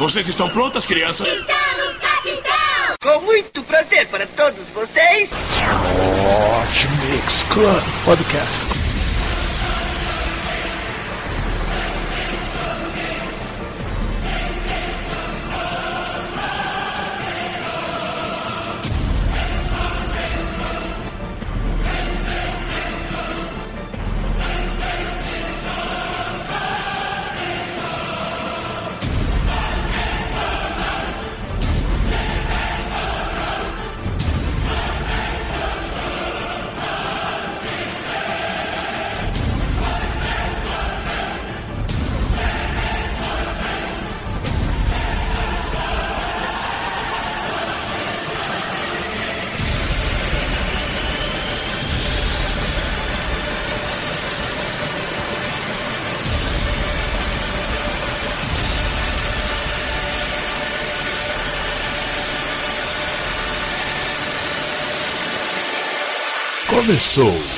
Vocês 0.00 0.26
estão 0.26 0.48
prontas, 0.48 0.86
crianças? 0.86 1.28
Estamos, 1.28 1.98
capitão! 1.98 2.96
Com 3.02 3.20
muito 3.20 3.62
prazer 3.64 4.08
para 4.08 4.26
todos 4.28 4.66
vocês. 4.70 5.28
Hot 5.28 6.88
Mix 7.12 7.42
Club 7.42 7.82
Podcast. 8.06 8.79
Começou. 66.80 67.49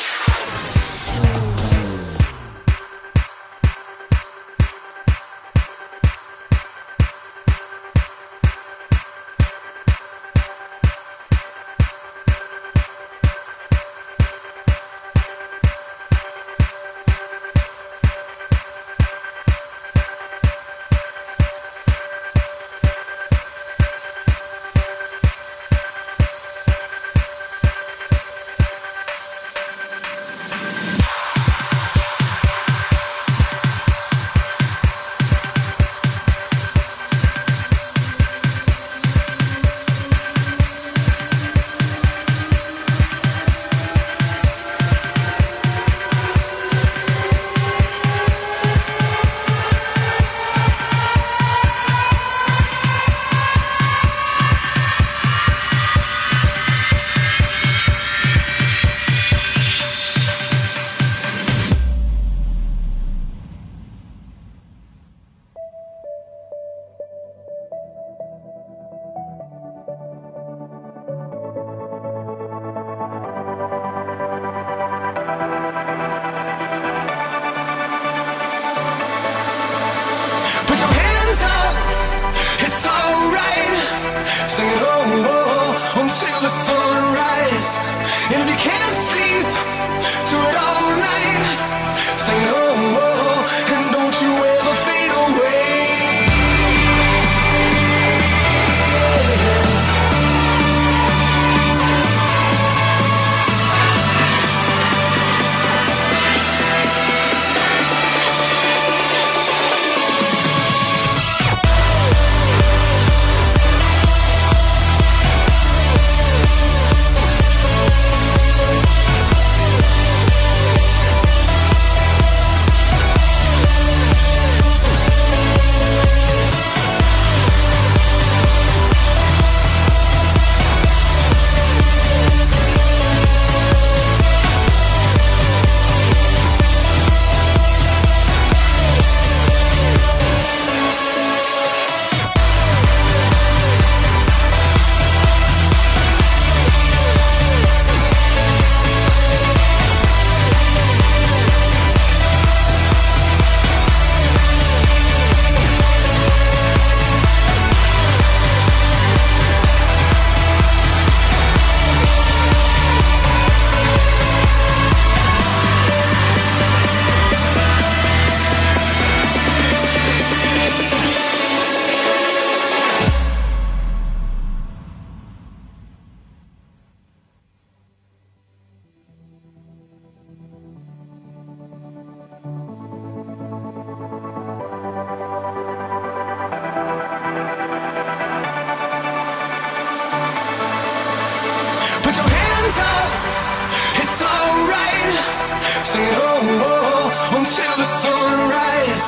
Sing 195.93 196.01
oh, 196.01 196.41
oh, 196.71 197.37
until 197.37 197.77
the 197.77 197.85
sun 197.85 198.13
sunrise. 198.13 199.07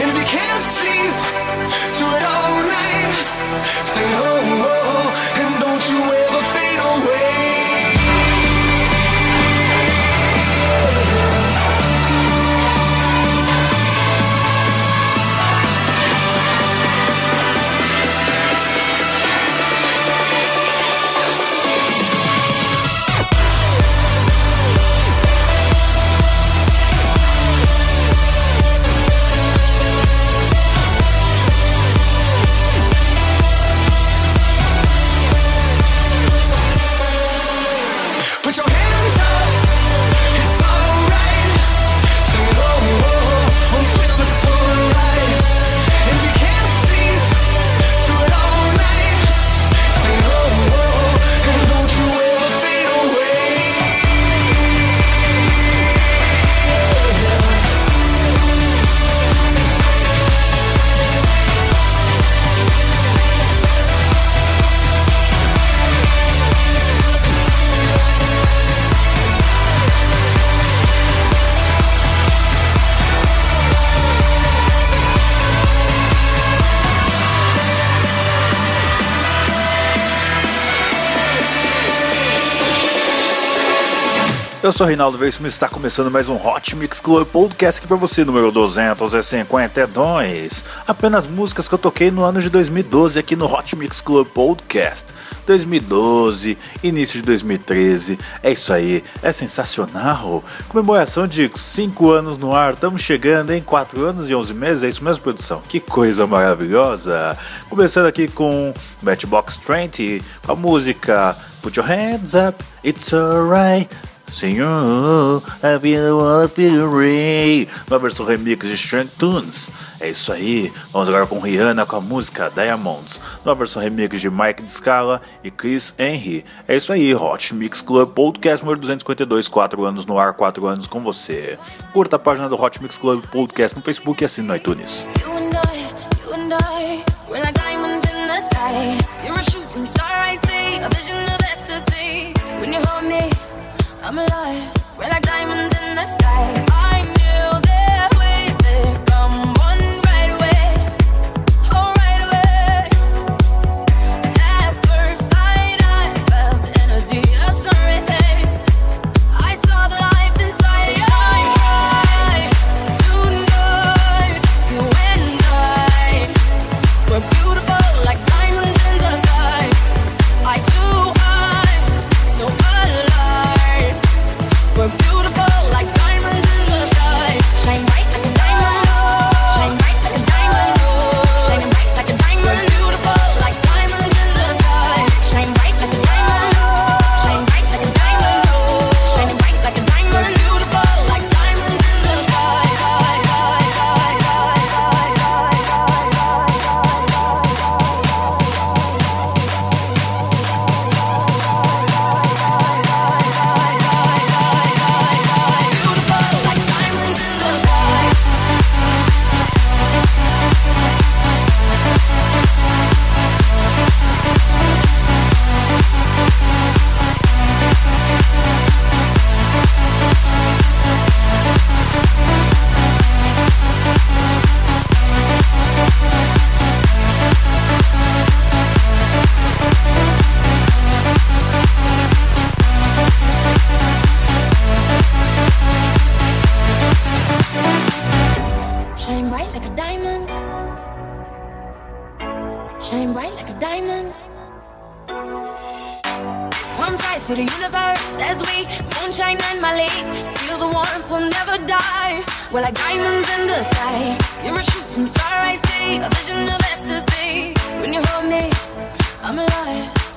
And 0.00 0.08
if 0.10 0.16
you 0.16 0.24
can't 0.24 0.62
sleep, 0.76 1.14
do 1.98 2.04
it 2.16 2.24
all 2.32 2.56
night. 2.64 3.12
Sing 3.84 4.10
oh, 4.24 4.33
Eu 84.64 84.72
sou 84.72 84.86
Reinaldo 84.86 85.18
Veríssimo 85.18 85.46
e 85.46 85.50
está 85.50 85.68
começando 85.68 86.10
mais 86.10 86.30
um 86.30 86.36
Hot 86.36 86.74
Mix 86.74 86.98
Club 86.98 87.28
Podcast 87.28 87.78
aqui 87.78 87.86
para 87.86 87.98
você, 87.98 88.24
número 88.24 88.50
252. 88.50 90.64
Apenas 90.88 91.26
músicas 91.26 91.68
que 91.68 91.74
eu 91.74 91.78
toquei 91.78 92.10
no 92.10 92.24
ano 92.24 92.40
de 92.40 92.48
2012 92.48 93.18
aqui 93.18 93.36
no 93.36 93.44
Hot 93.44 93.76
Mix 93.76 94.00
Club 94.00 94.26
Podcast. 94.28 95.12
2012, 95.46 96.56
início 96.82 97.20
de 97.20 97.26
2013, 97.26 98.18
é 98.42 98.52
isso 98.52 98.72
aí, 98.72 99.04
é 99.22 99.30
sensacional. 99.32 100.42
Comemoração 100.70 101.26
de 101.26 101.50
5 101.54 102.10
anos 102.10 102.38
no 102.38 102.56
ar, 102.56 102.72
estamos 102.72 103.02
chegando 103.02 103.52
em 103.52 103.60
4 103.60 104.02
anos 104.02 104.30
e 104.30 104.34
11 104.34 104.54
meses, 104.54 104.82
é 104.82 104.88
isso 104.88 105.04
mesmo, 105.04 105.22
produção? 105.22 105.60
Que 105.68 105.78
coisa 105.78 106.26
maravilhosa! 106.26 107.36
Começando 107.68 108.06
aqui 108.06 108.28
com 108.28 108.72
Matchbox 109.02 109.58
20, 109.58 110.22
com 110.42 110.52
a 110.52 110.56
música 110.56 111.36
Put 111.60 111.78
Your 111.78 111.86
Hands 111.86 112.32
Up, 112.32 112.64
It's 112.82 113.12
Alright. 113.12 113.90
Senhor, 114.34 115.40
feel 116.52 116.90
rain. 116.90 117.68
Uma 117.86 118.00
versão 118.00 118.26
remix 118.26 118.66
de 118.66 118.74
Strong 118.74 119.08
Tunes. 119.16 119.70
É 120.00 120.08
isso 120.10 120.32
aí. 120.32 120.72
Vamos 120.92 121.08
agora 121.08 121.24
com 121.24 121.38
Rihanna 121.38 121.86
com 121.86 121.94
a 121.94 122.00
música 122.00 122.50
Diamonds. 122.52 123.20
Uma 123.44 123.54
versão 123.54 123.80
remix 123.80 124.20
de 124.20 124.28
Mike 124.28 124.68
Scala 124.68 125.22
e 125.44 125.52
Chris 125.52 125.94
Henry. 125.96 126.44
É 126.66 126.74
isso 126.74 126.92
aí. 126.92 127.14
Hot 127.14 127.54
Mix 127.54 127.80
Club 127.80 128.10
Podcast 128.10 128.64
número 128.64 128.80
252. 128.80 129.46
4 129.46 129.84
anos 129.84 130.04
no 130.04 130.18
ar, 130.18 130.32
4 130.32 130.66
anos 130.66 130.88
com 130.88 131.00
você. 131.00 131.56
Curta 131.92 132.16
a 132.16 132.18
página 132.18 132.48
do 132.48 132.60
Hot 132.60 132.82
Mix 132.82 132.98
Club 132.98 133.24
Podcast 133.26 133.78
no 133.78 133.84
Facebook 133.84 134.20
e 134.20 134.24
assine 134.24 134.48
no 134.48 134.56
iTunes. 134.56 135.06
A. 138.66 139.04
A 140.84 140.88
vision 140.88 141.16
of 141.16 141.40
ecstasy. 141.44 142.32
When 142.60 142.72
you 142.72 142.80
hold 142.84 143.04
me. 143.04 143.33
I'm 144.06 144.18
alive. 144.18 144.98
We're 144.98 145.08
like 145.08 145.22
diamonds 145.22 145.73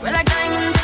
We're 0.01 0.12
like 0.12 0.27
diamonds. 0.27 0.76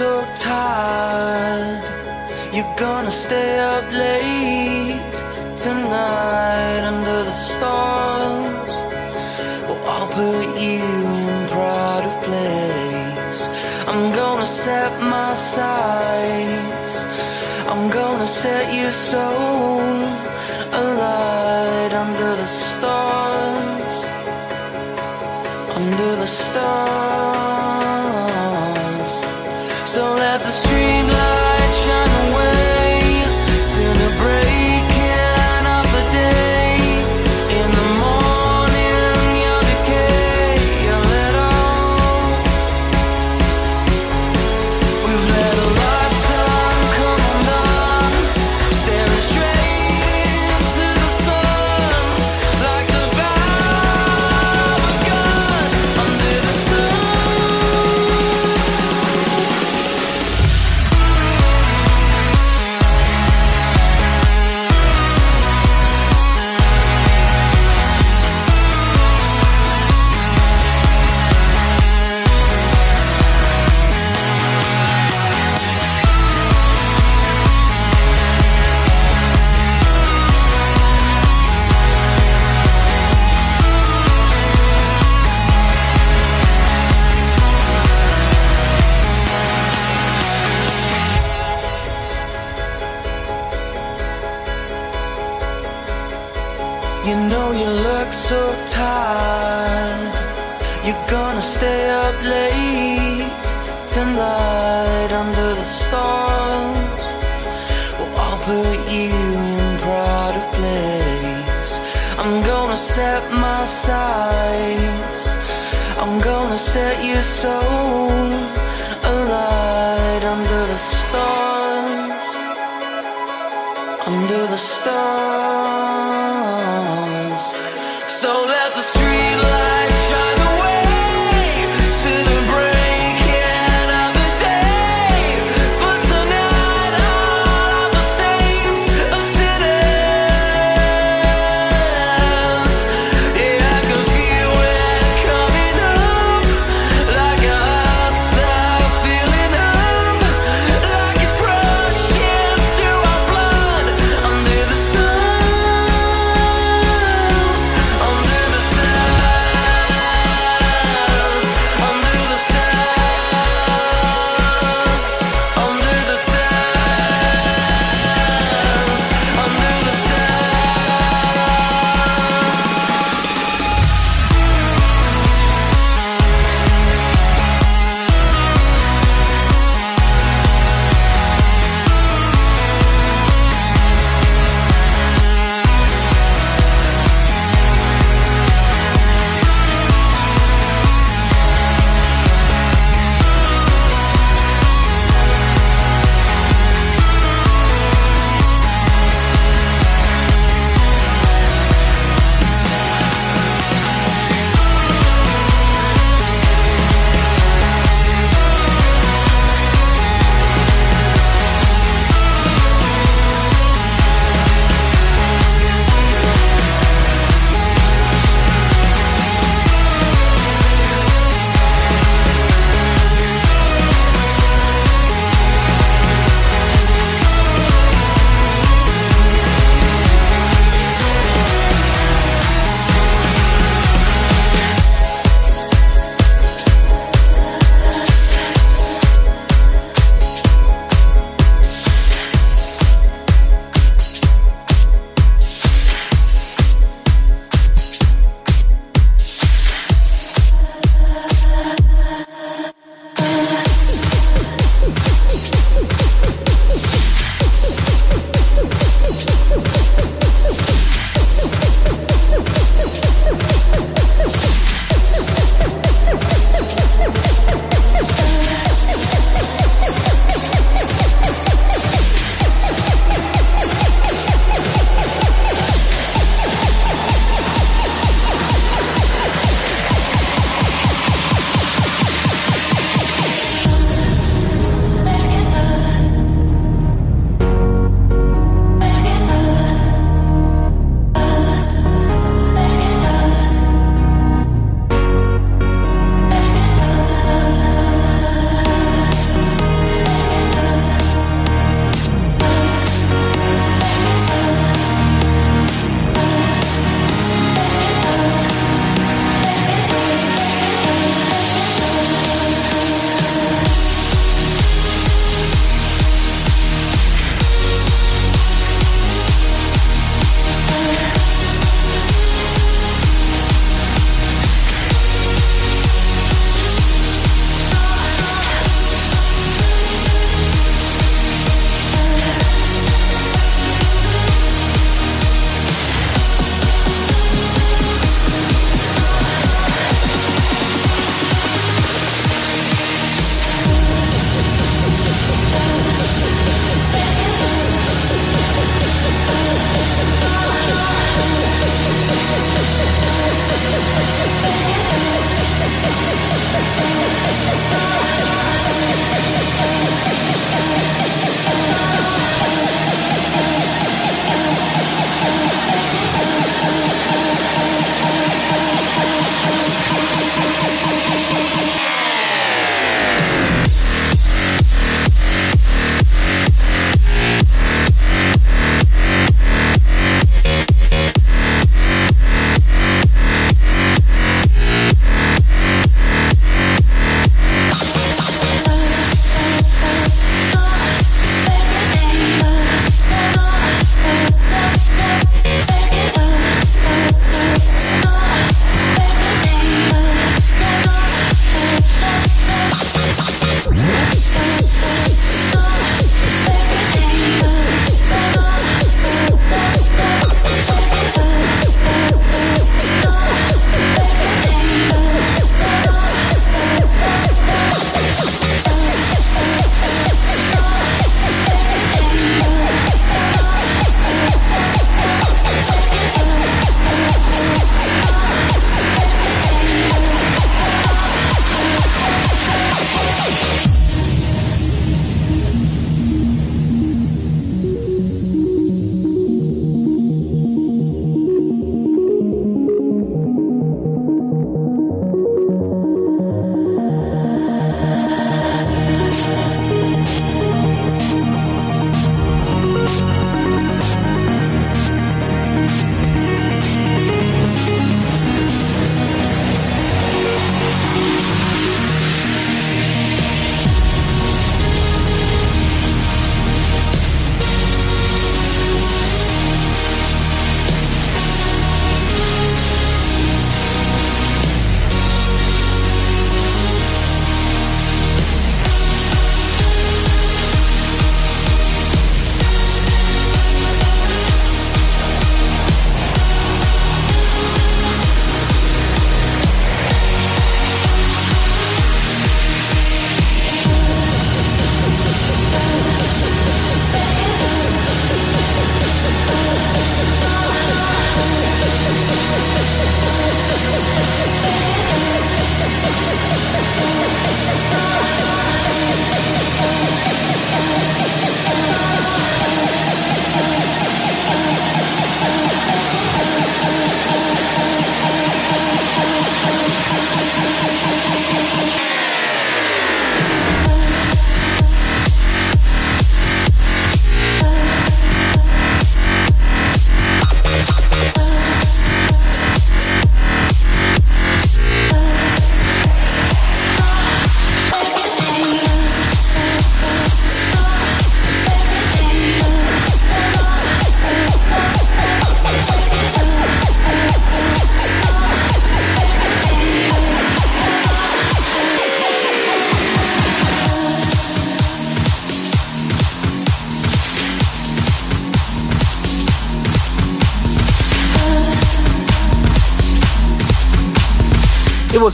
so 0.00 0.24
tired. 0.34 1.84
You're 2.54 2.74
gonna 2.76 3.10
stay 3.10 3.50
up 3.58 3.84
late 3.92 5.16
Tonight 5.64 6.82
under 6.92 7.18
the 7.28 7.36
stars. 7.48 8.74
Well, 9.66 9.80
I'll 9.94 10.10
put 10.20 10.46
you 10.66 10.88
in 11.24 11.48
pride 11.52 12.04
of 12.10 12.16
place. 12.28 13.40
I'm 13.90 14.04
gonna 14.20 14.50
set 14.64 14.92
my 15.16 15.34
sights. 15.34 16.92
I'm 17.70 17.90
gonna 17.90 18.30
set 18.42 18.72
you 18.78 18.90
so 18.92 19.49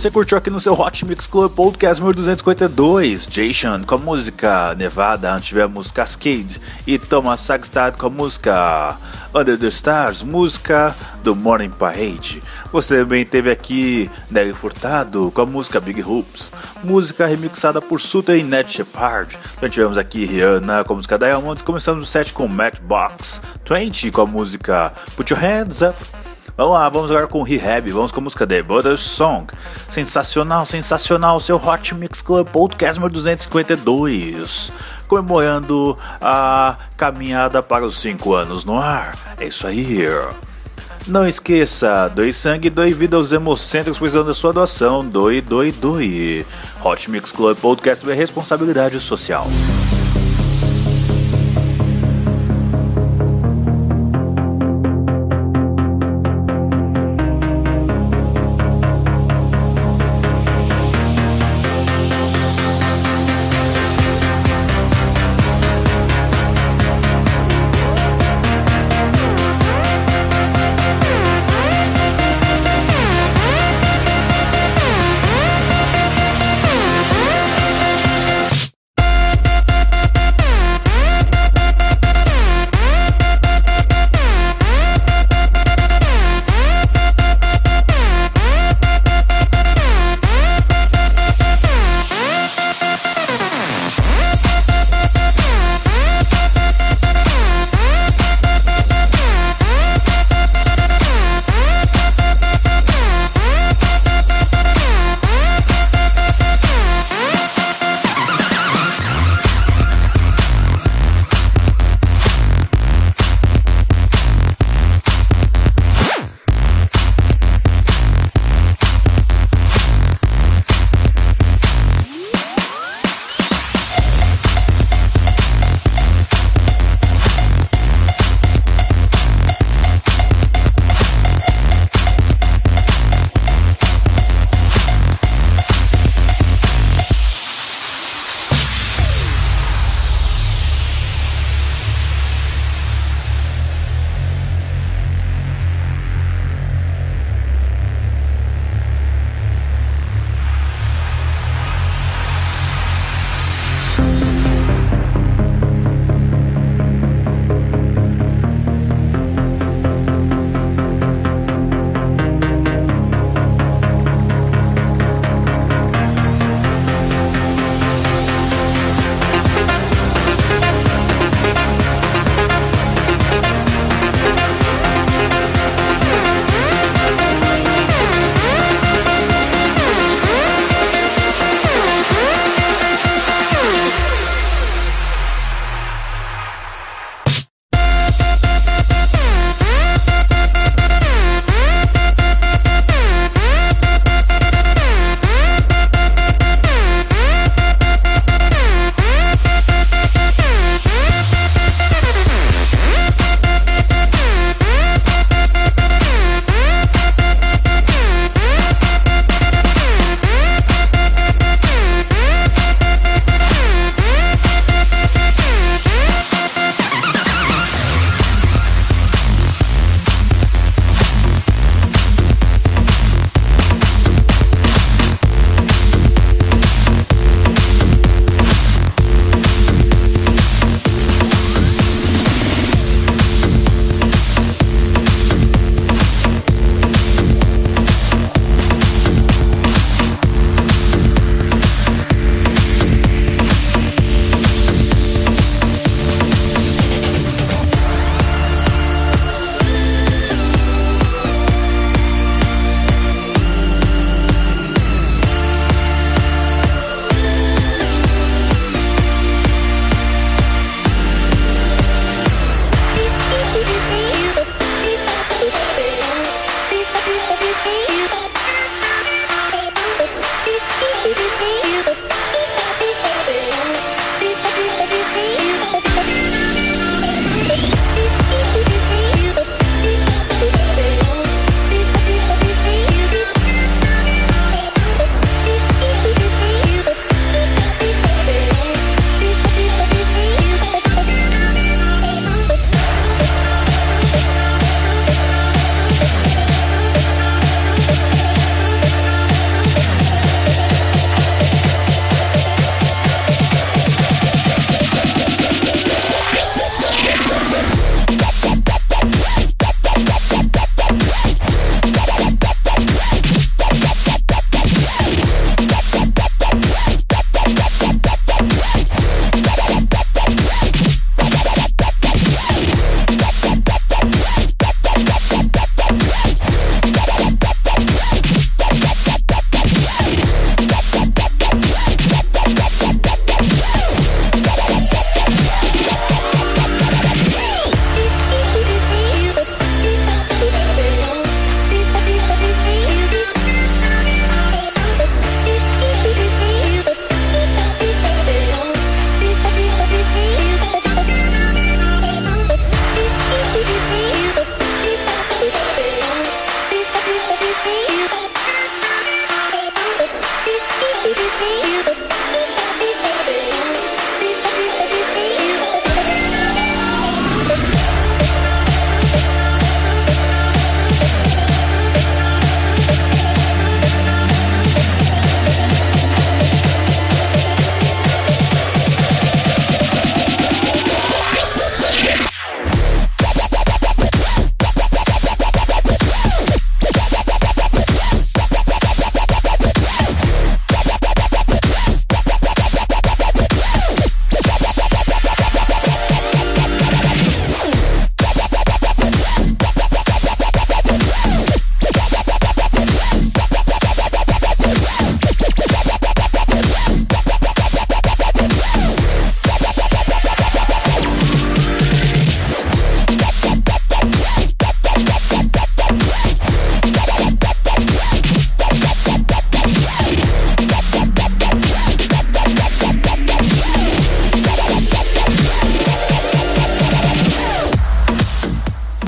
você 0.06 0.10
curtiu 0.12 0.38
aqui 0.38 0.50
no 0.50 0.60
seu 0.60 0.72
Hot 0.78 1.04
Mix 1.04 1.26
Club 1.26 1.52
Podcast 1.52 2.00
número 2.00 2.16
252, 2.18 3.26
Jason 3.26 3.82
com 3.82 3.96
a 3.96 3.98
música 3.98 4.72
Nevada, 4.76 5.32
antes 5.32 5.48
tivemos 5.48 5.90
Cascade 5.90 6.60
e 6.86 6.96
Thomas 6.96 7.40
Sagstad 7.40 7.96
com 7.96 8.06
a 8.06 8.10
música 8.10 8.96
Under 9.34 9.58
the 9.58 9.66
Stars, 9.66 10.22
música 10.22 10.94
do 11.24 11.34
Morning 11.34 11.70
Parade. 11.70 12.40
Você 12.70 13.00
também 13.00 13.26
teve 13.26 13.50
aqui 13.50 14.08
Nelly 14.30 14.52
Furtado 14.52 15.32
com 15.34 15.40
a 15.40 15.46
música 15.46 15.80
Big 15.80 16.00
Hoops, 16.00 16.52
música 16.84 17.26
remixada 17.26 17.82
por 17.82 18.00
Suter 18.00 18.38
e 18.38 18.44
Ned 18.44 18.72
Shepard. 18.72 19.36
Também 19.56 19.70
tivemos 19.70 19.98
aqui 19.98 20.24
Rihanna 20.24 20.84
com 20.84 20.92
a 20.92 20.96
música 20.96 21.18
Diamonds, 21.18 21.62
começamos 21.62 22.04
o 22.04 22.06
set 22.06 22.32
com 22.32 22.46
Matchbox 22.46 23.40
20 23.68 24.12
com 24.12 24.20
a 24.20 24.26
música 24.26 24.92
Put 25.16 25.32
Your 25.32 25.42
Hands 25.42 25.80
Up. 25.80 26.25
Vamos 26.56 26.72
lá, 26.72 26.88
vamos 26.88 27.10
agora 27.10 27.26
com 27.26 27.42
Rehab, 27.42 27.90
vamos 27.90 28.10
com 28.10 28.18
a 28.18 28.22
música 28.22 28.46
The 28.46 28.62
Butter 28.62 28.96
Song. 28.96 29.46
Sensacional, 29.90 30.64
sensacional, 30.64 31.38
seu 31.38 31.56
Hot 31.56 31.94
Mix 31.94 32.22
Club 32.22 32.48
Podcast 32.48 32.98
número 32.98 33.12
252. 33.12 34.72
Comemorando 35.06 35.94
a 36.18 36.78
caminhada 36.96 37.62
para 37.62 37.84
os 37.84 37.98
5 37.98 38.32
anos 38.32 38.64
no 38.64 38.78
ar. 38.78 39.36
É 39.38 39.46
isso 39.46 39.66
aí. 39.66 40.08
Não 41.06 41.28
esqueça, 41.28 42.08
doe 42.08 42.32
sangue, 42.32 42.70
doe 42.70 42.94
vida 42.94 43.18
aos 43.18 43.32
hemocêntricos 43.32 43.98
precisando 43.98 44.28
da 44.28 44.34
sua 44.34 44.54
doação. 44.54 45.04
Doe, 45.04 45.42
doe, 45.42 45.72
doe. 45.72 46.46
Hot 46.82 47.10
Mix 47.10 47.32
Club 47.32 47.58
Podcast 47.58 48.10
é 48.10 48.14
responsabilidade 48.14 48.98
social. 48.98 49.46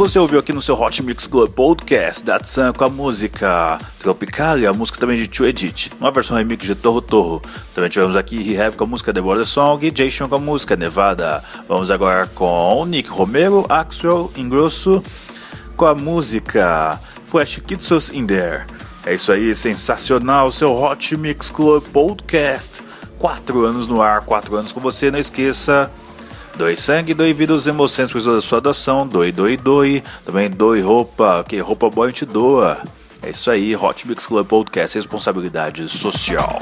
Você 0.08 0.18
ouviu 0.18 0.38
aqui 0.38 0.54
no 0.54 0.62
seu 0.62 0.74
Hot 0.74 1.02
Mix 1.02 1.26
Club 1.26 1.50
Podcast 1.50 2.24
da 2.24 2.38
Tsan 2.38 2.72
com 2.72 2.82
a 2.82 2.88
música 2.88 3.78
Tropicalia, 3.98 4.70
a 4.70 4.72
música 4.72 4.98
também 4.98 5.18
de 5.18 5.26
Tio 5.26 5.44
Edith, 5.44 5.90
uma 6.00 6.10
versão 6.10 6.34
remix 6.34 6.64
de 6.64 6.74
Torro 6.74 7.02
Torro. 7.02 7.42
Também 7.74 7.90
tivemos 7.90 8.16
aqui 8.16 8.42
Rehab 8.42 8.74
com 8.74 8.84
a 8.84 8.86
música 8.86 9.12
The 9.12 9.20
Border 9.20 9.44
Song 9.44 9.86
e 9.86 9.90
Jason 9.90 10.26
com 10.26 10.36
a 10.36 10.38
música 10.38 10.76
Nevada. 10.76 11.44
Vamos 11.68 11.90
agora 11.90 12.26
com 12.26 12.86
Nick 12.86 13.10
Romero, 13.10 13.66
Axel 13.68 14.32
Ingrosso 14.34 15.04
com 15.76 15.84
a 15.84 15.94
música 15.94 16.98
Flash 17.26 17.60
Kitsos 17.66 18.08
in 18.08 18.26
There. 18.26 18.64
É 19.04 19.12
isso 19.12 19.30
aí, 19.30 19.54
sensacional, 19.54 20.50
seu 20.50 20.72
Hot 20.72 21.14
Mix 21.18 21.50
Club 21.50 21.84
Podcast. 21.92 22.82
Quatro 23.18 23.62
anos 23.62 23.86
no 23.86 24.00
ar, 24.00 24.22
quatro 24.22 24.56
anos 24.56 24.72
com 24.72 24.80
você, 24.80 25.10
não 25.10 25.18
esqueça. 25.18 25.90
Doe 26.58 26.76
sangue, 26.76 27.14
doe 27.14 27.32
vida, 27.32 27.54
os 27.54 27.68
emoções 27.68 28.10
precisam 28.10 28.34
da 28.34 28.40
sua 28.40 28.60
doação. 28.60 29.06
Doe, 29.06 29.30
doe, 29.30 29.56
doe. 29.56 30.02
Também 30.26 30.50
doe 30.50 30.80
roupa, 30.80 31.44
que 31.48 31.60
roupa 31.60 31.88
boa 31.88 32.08
a 32.08 32.10
gente 32.10 32.26
doa. 32.26 32.78
É 33.22 33.30
isso 33.30 33.48
aí, 33.48 33.76
Hot 33.76 34.08
Mix 34.08 34.26
Club 34.26 34.44
Podcast, 34.44 34.98
responsabilidade 34.98 35.88
social. 35.88 36.58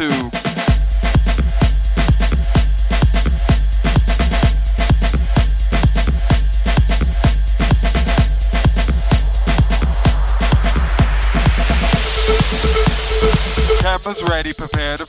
to. 0.00 0.30
Campus 13.82 14.22
ready, 14.30 14.52
prepare 14.54 14.96
to 14.96 15.06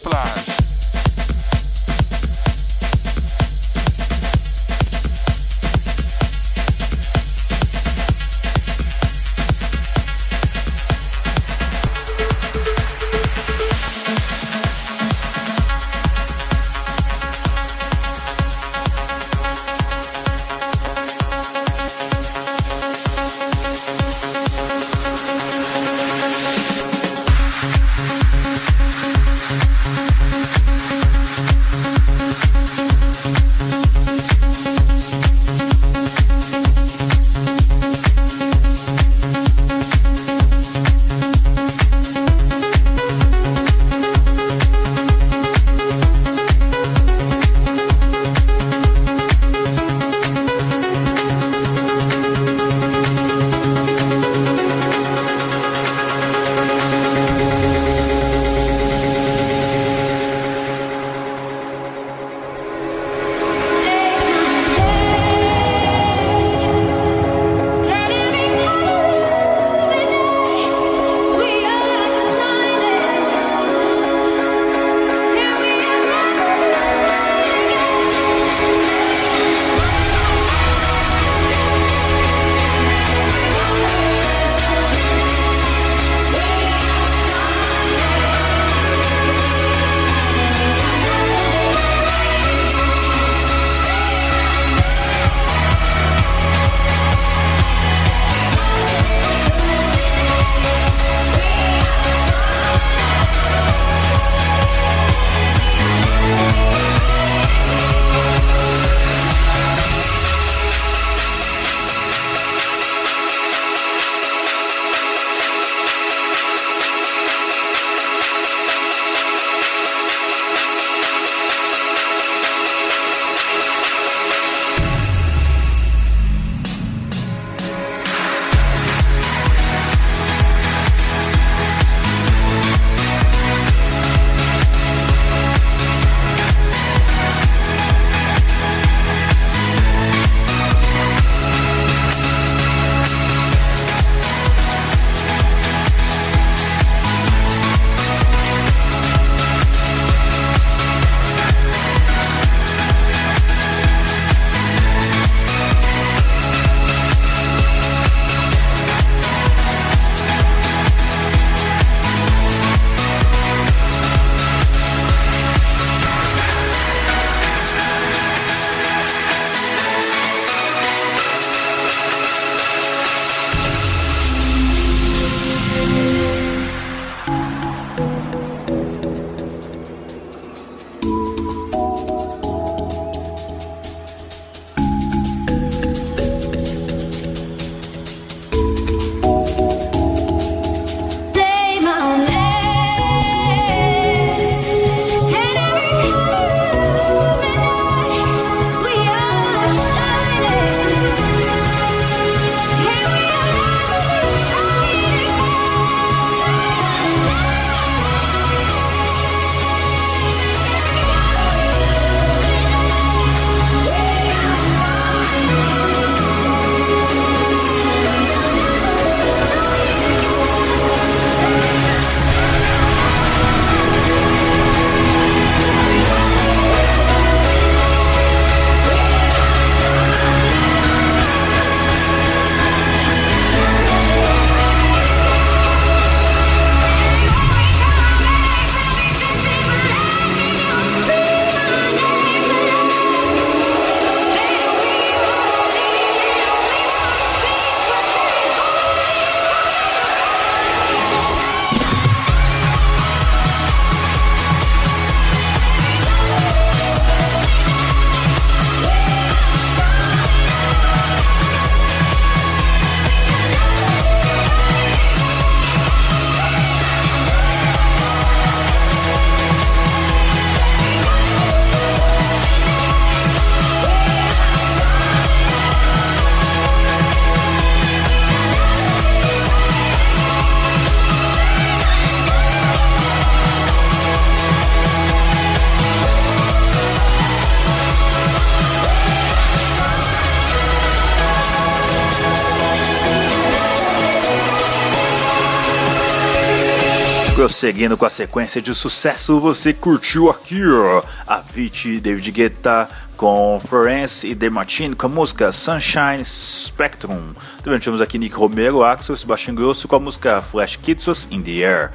Prosseguindo 297.62 297.95
com 297.95 298.05
a 298.05 298.09
sequência 298.09 298.59
de 298.59 298.74
sucesso, 298.74 299.39
você 299.39 299.72
curtiu 299.72 300.32
aqui 300.32 300.64
ó, 300.66 301.03
Avicii, 301.28 301.99
David 301.99 302.32
Guetta 302.32 302.89
com 303.16 303.62
Florence 303.64 304.26
e 304.26 304.34
The 304.34 304.49
Martin 304.49 304.93
com 304.93 305.05
a 305.05 305.09
música 305.09 305.51
Sunshine 305.51 306.26
Spectrum. 306.26 307.22
Também 307.64 307.78
tivemos 307.78 308.01
aqui 308.01 308.18
Nick 308.18 308.34
Romero, 308.36 308.84
Axel, 308.84 309.16
Sebastião 309.16 309.53
Grosso 309.53 309.88
com 309.88 309.95
a 309.95 309.99
música 309.99 310.41
Flash 310.41 310.76
Kitsos 310.78 311.28
in 311.30 311.43
the 311.43 311.64
Air. 311.64 311.91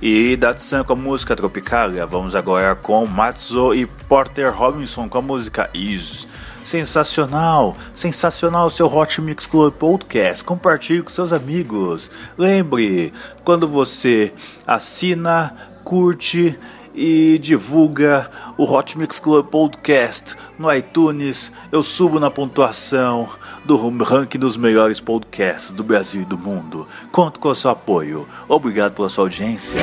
E 0.00 0.34
Datsun 0.34 0.82
com 0.82 0.94
a 0.94 0.96
música 0.96 1.36
Tropicalia. 1.36 2.06
Vamos 2.06 2.34
agora 2.34 2.74
com 2.74 3.04
Matzo 3.04 3.74
e 3.74 3.84
Porter 3.84 4.50
Robinson 4.50 5.10
com 5.10 5.18
a 5.18 5.22
música 5.22 5.68
Is. 5.74 6.26
Sensacional, 6.64 7.76
sensacional 7.94 8.70
seu 8.70 8.86
Hot 8.86 9.20
Mix 9.20 9.46
Club 9.46 9.74
Podcast. 9.74 10.44
Compartilhe 10.44 11.02
com 11.02 11.10
seus 11.10 11.32
amigos. 11.32 12.10
Lembre, 12.38 13.12
quando 13.44 13.68
você 13.68 14.32
assina, 14.66 15.54
curte 15.84 16.58
e 16.94 17.38
divulga 17.38 18.30
o 18.56 18.64
Hot 18.64 18.96
Mix 18.98 19.18
Club 19.18 19.46
Podcast 19.46 20.36
no 20.58 20.72
iTunes, 20.72 21.52
eu 21.70 21.82
subo 21.82 22.20
na 22.20 22.30
pontuação 22.30 23.28
do 23.64 23.76
ranking 24.02 24.38
dos 24.38 24.56
melhores 24.56 25.00
podcasts 25.00 25.72
do 25.72 25.82
Brasil 25.82 26.22
e 26.22 26.26
do 26.26 26.38
mundo. 26.38 26.86
Conto 27.10 27.40
com 27.40 27.48
o 27.48 27.54
seu 27.54 27.70
apoio. 27.70 28.28
Obrigado 28.48 28.94
pela 28.94 29.08
sua 29.08 29.24
audiência. 29.24 29.80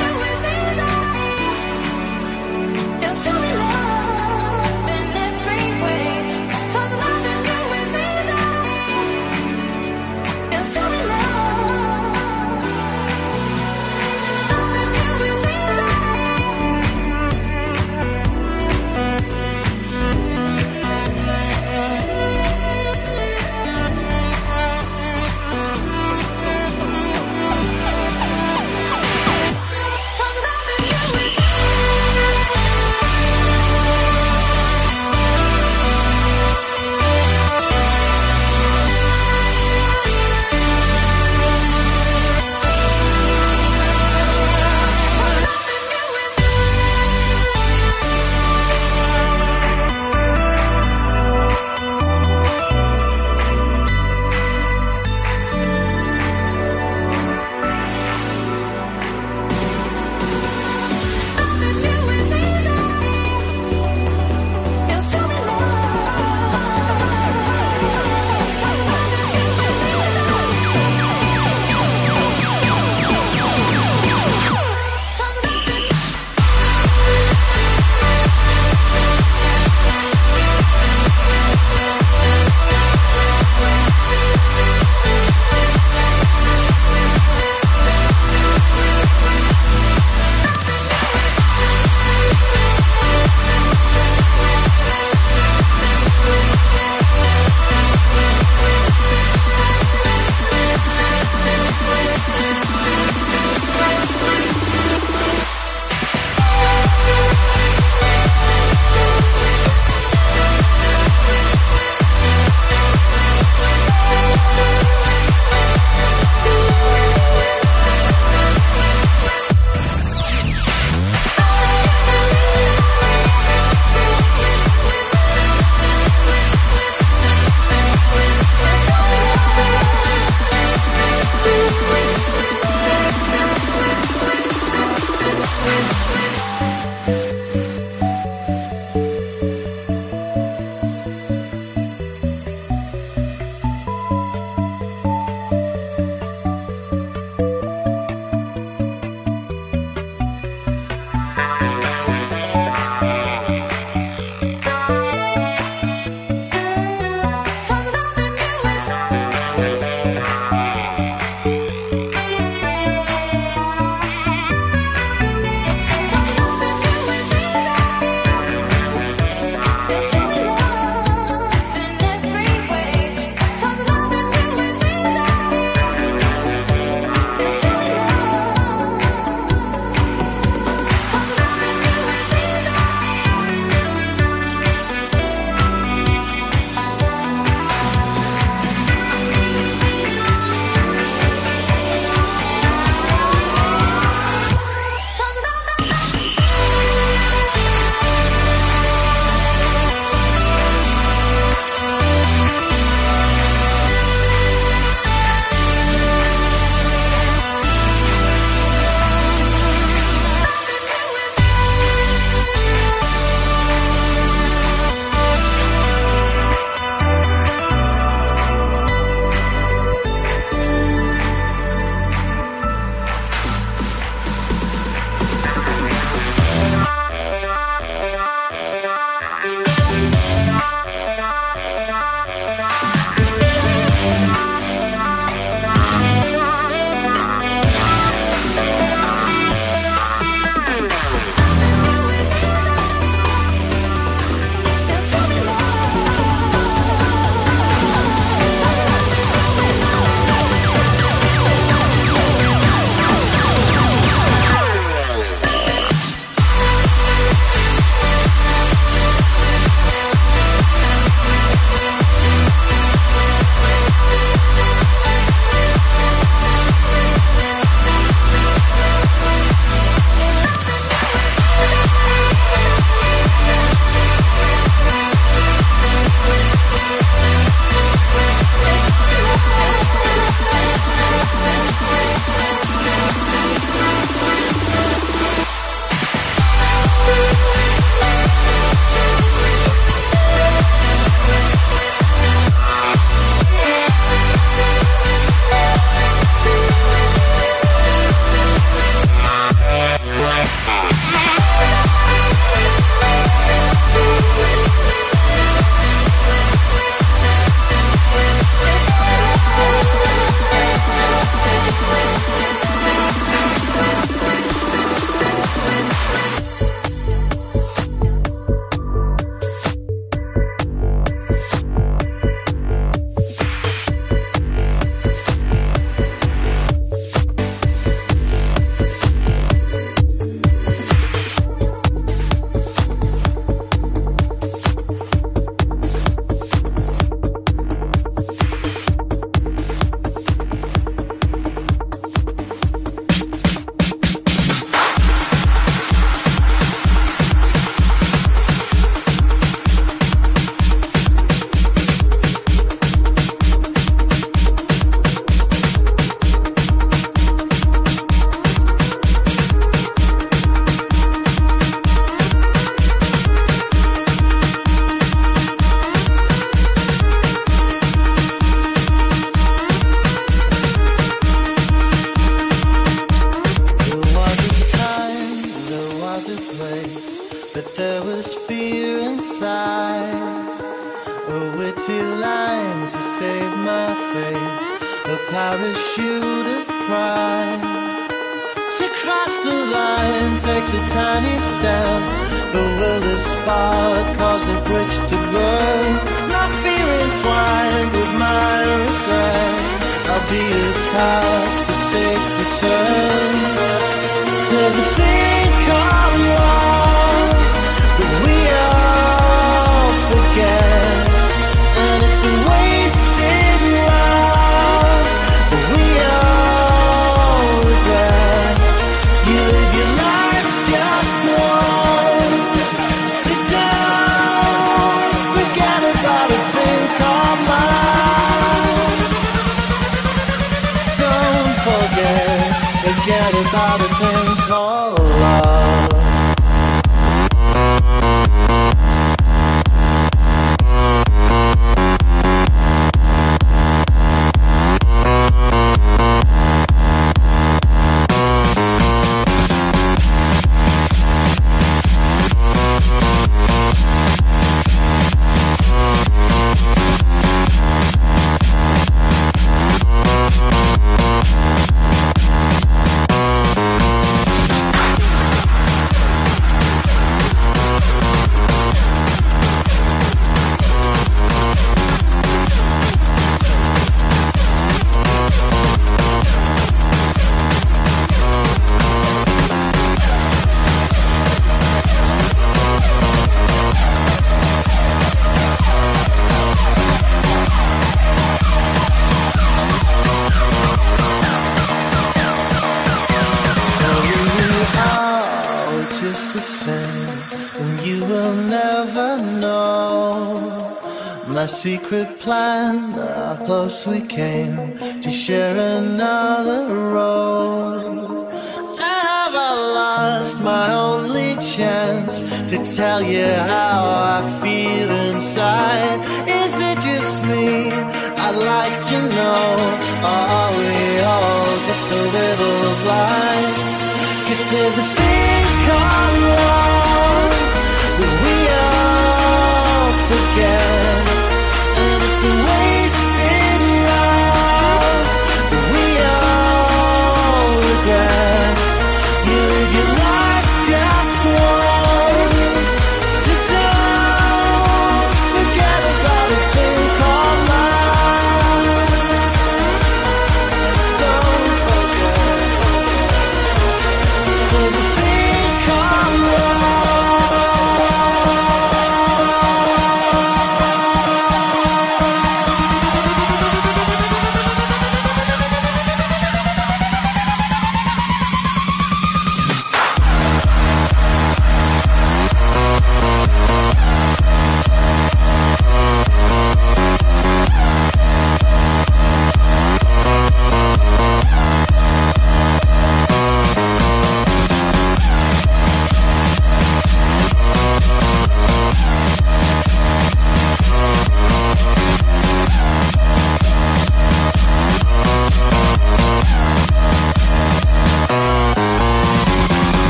out 433.54 433.80
of 433.80 433.88
ten. 433.98 434.19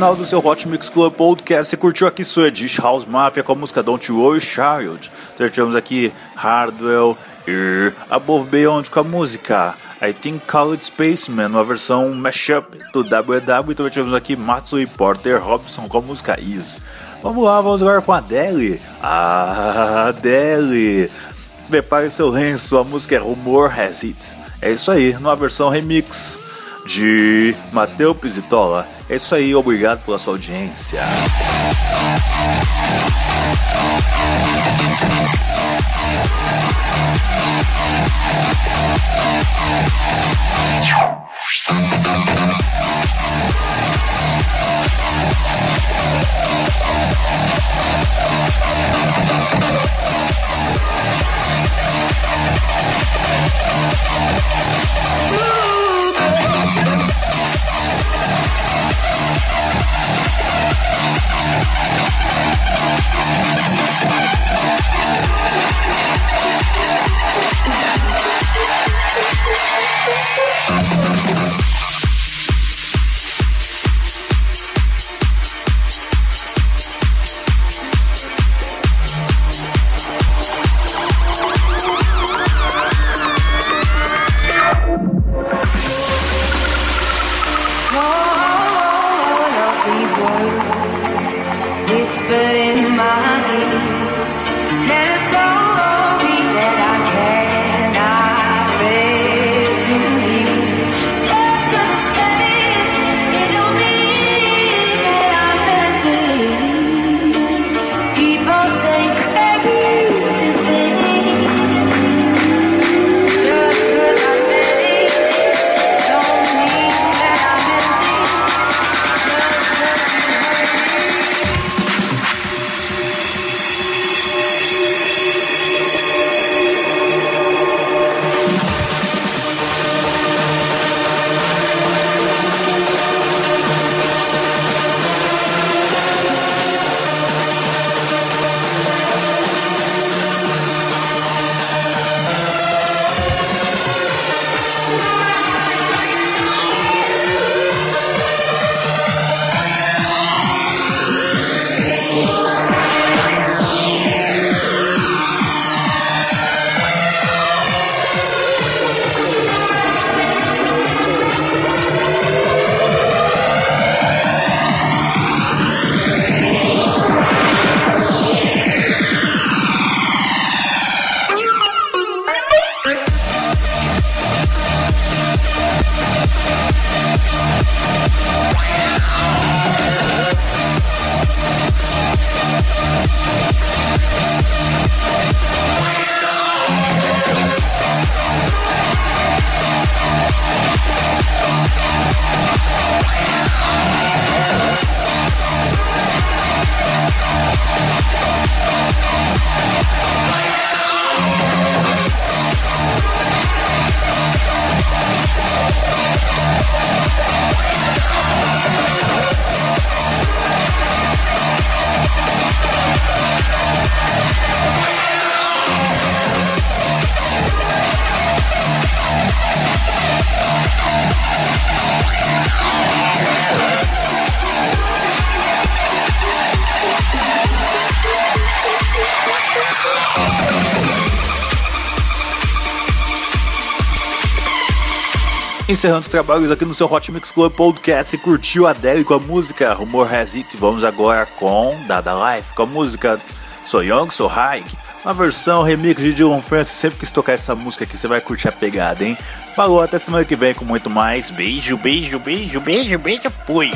final 0.00 0.16
do 0.16 0.24
seu 0.24 0.38
Hot 0.42 0.66
Mix 0.66 0.88
Club 0.88 1.12
Podcast. 1.12 1.68
Você 1.68 1.76
curtiu 1.76 2.06
aqui 2.06 2.24
Swedish 2.24 2.78
House 2.78 3.04
Mafia 3.04 3.42
com 3.42 3.52
a 3.52 3.54
música 3.54 3.82
Don't 3.82 4.10
Worry 4.10 4.40
Child. 4.40 5.12
Então, 5.34 5.46
tivemos 5.50 5.76
aqui 5.76 6.10
Hardwell 6.34 7.18
e 7.46 7.92
Above 8.08 8.48
Beyond 8.48 8.88
com 8.88 9.00
a 9.00 9.04
música 9.04 9.74
I 10.00 10.14
Think 10.14 10.46
College 10.50 10.86
Spaceman, 10.86 11.48
uma 11.48 11.62
versão 11.62 12.14
mashup 12.14 12.78
do 12.94 13.02
WW. 13.02 13.72
Então 13.72 13.90
tivemos 13.90 14.14
aqui 14.14 14.34
Matsu 14.36 14.80
e 14.80 14.86
Porter 14.86 15.38
Robson 15.38 15.86
com 15.86 15.98
a 15.98 16.00
música 16.00 16.40
Is. 16.40 16.80
Vamos 17.22 17.44
lá, 17.44 17.60
vamos 17.60 17.82
agora 17.82 18.00
com 18.00 18.12
a 18.14 18.18
Adele. 18.18 18.80
A 19.02 20.06
Adele. 20.08 21.10
Prepare 21.68 22.08
seu 22.08 22.30
lenço, 22.30 22.78
a 22.78 22.84
música 22.84 23.16
é 23.16 23.18
Rumor 23.18 23.70
Has 23.78 24.02
It. 24.02 24.34
É 24.62 24.72
isso 24.72 24.90
aí, 24.90 25.12
numa 25.12 25.36
versão 25.36 25.68
remix 25.68 26.40
de 26.86 27.54
Mateu 27.70 28.14
Pisitola. 28.14 28.88
É 29.10 29.16
isso 29.16 29.34
aí, 29.34 29.52
obrigado 29.56 30.04
pela 30.04 30.20
sua 30.20 30.34
audiência. 30.34 31.00
Encerrando 235.70 236.00
os 236.00 236.08
trabalhos 236.08 236.50
aqui 236.50 236.64
no 236.64 236.74
seu 236.74 236.92
Hot 236.92 237.12
Mix 237.12 237.30
Club 237.30 237.52
Podcast, 237.52 238.18
curtiu 238.18 238.66
a 238.66 238.70
Adele 238.70 239.04
com 239.04 239.14
a 239.14 239.20
música 239.20 239.72
Rumor 239.72 240.12
Has 240.12 240.34
It? 240.34 240.56
Vamos 240.56 240.82
agora 240.84 241.24
com 241.26 241.76
Dada 241.86 242.10
Life, 242.12 242.52
com 242.56 242.64
a 242.64 242.66
música 242.66 243.20
So 243.64 243.80
Young, 243.80 244.10
So 244.10 244.26
High, 244.26 244.64
uma 245.04 245.14
versão 245.14 245.62
remix 245.62 246.02
de 246.02 246.12
Dylan 246.12 246.42
Francis. 246.42 246.74
Sempre 246.74 246.98
que 246.98 247.12
tocar 247.12 247.34
essa 247.34 247.54
música 247.54 247.84
aqui, 247.84 247.96
você 247.96 248.08
vai 248.08 248.20
curtir 248.20 248.48
a 248.48 248.52
pegada, 248.52 249.04
hein? 249.04 249.16
Falou, 249.54 249.80
até 249.80 249.96
semana 249.96 250.24
que 250.24 250.34
vem 250.34 250.54
com 250.54 250.64
muito 250.64 250.90
mais. 250.90 251.30
Beijo, 251.30 251.76
beijo, 251.76 252.18
beijo, 252.18 252.58
beijo, 252.58 252.98
beijo, 252.98 253.30
fui! 253.46 253.70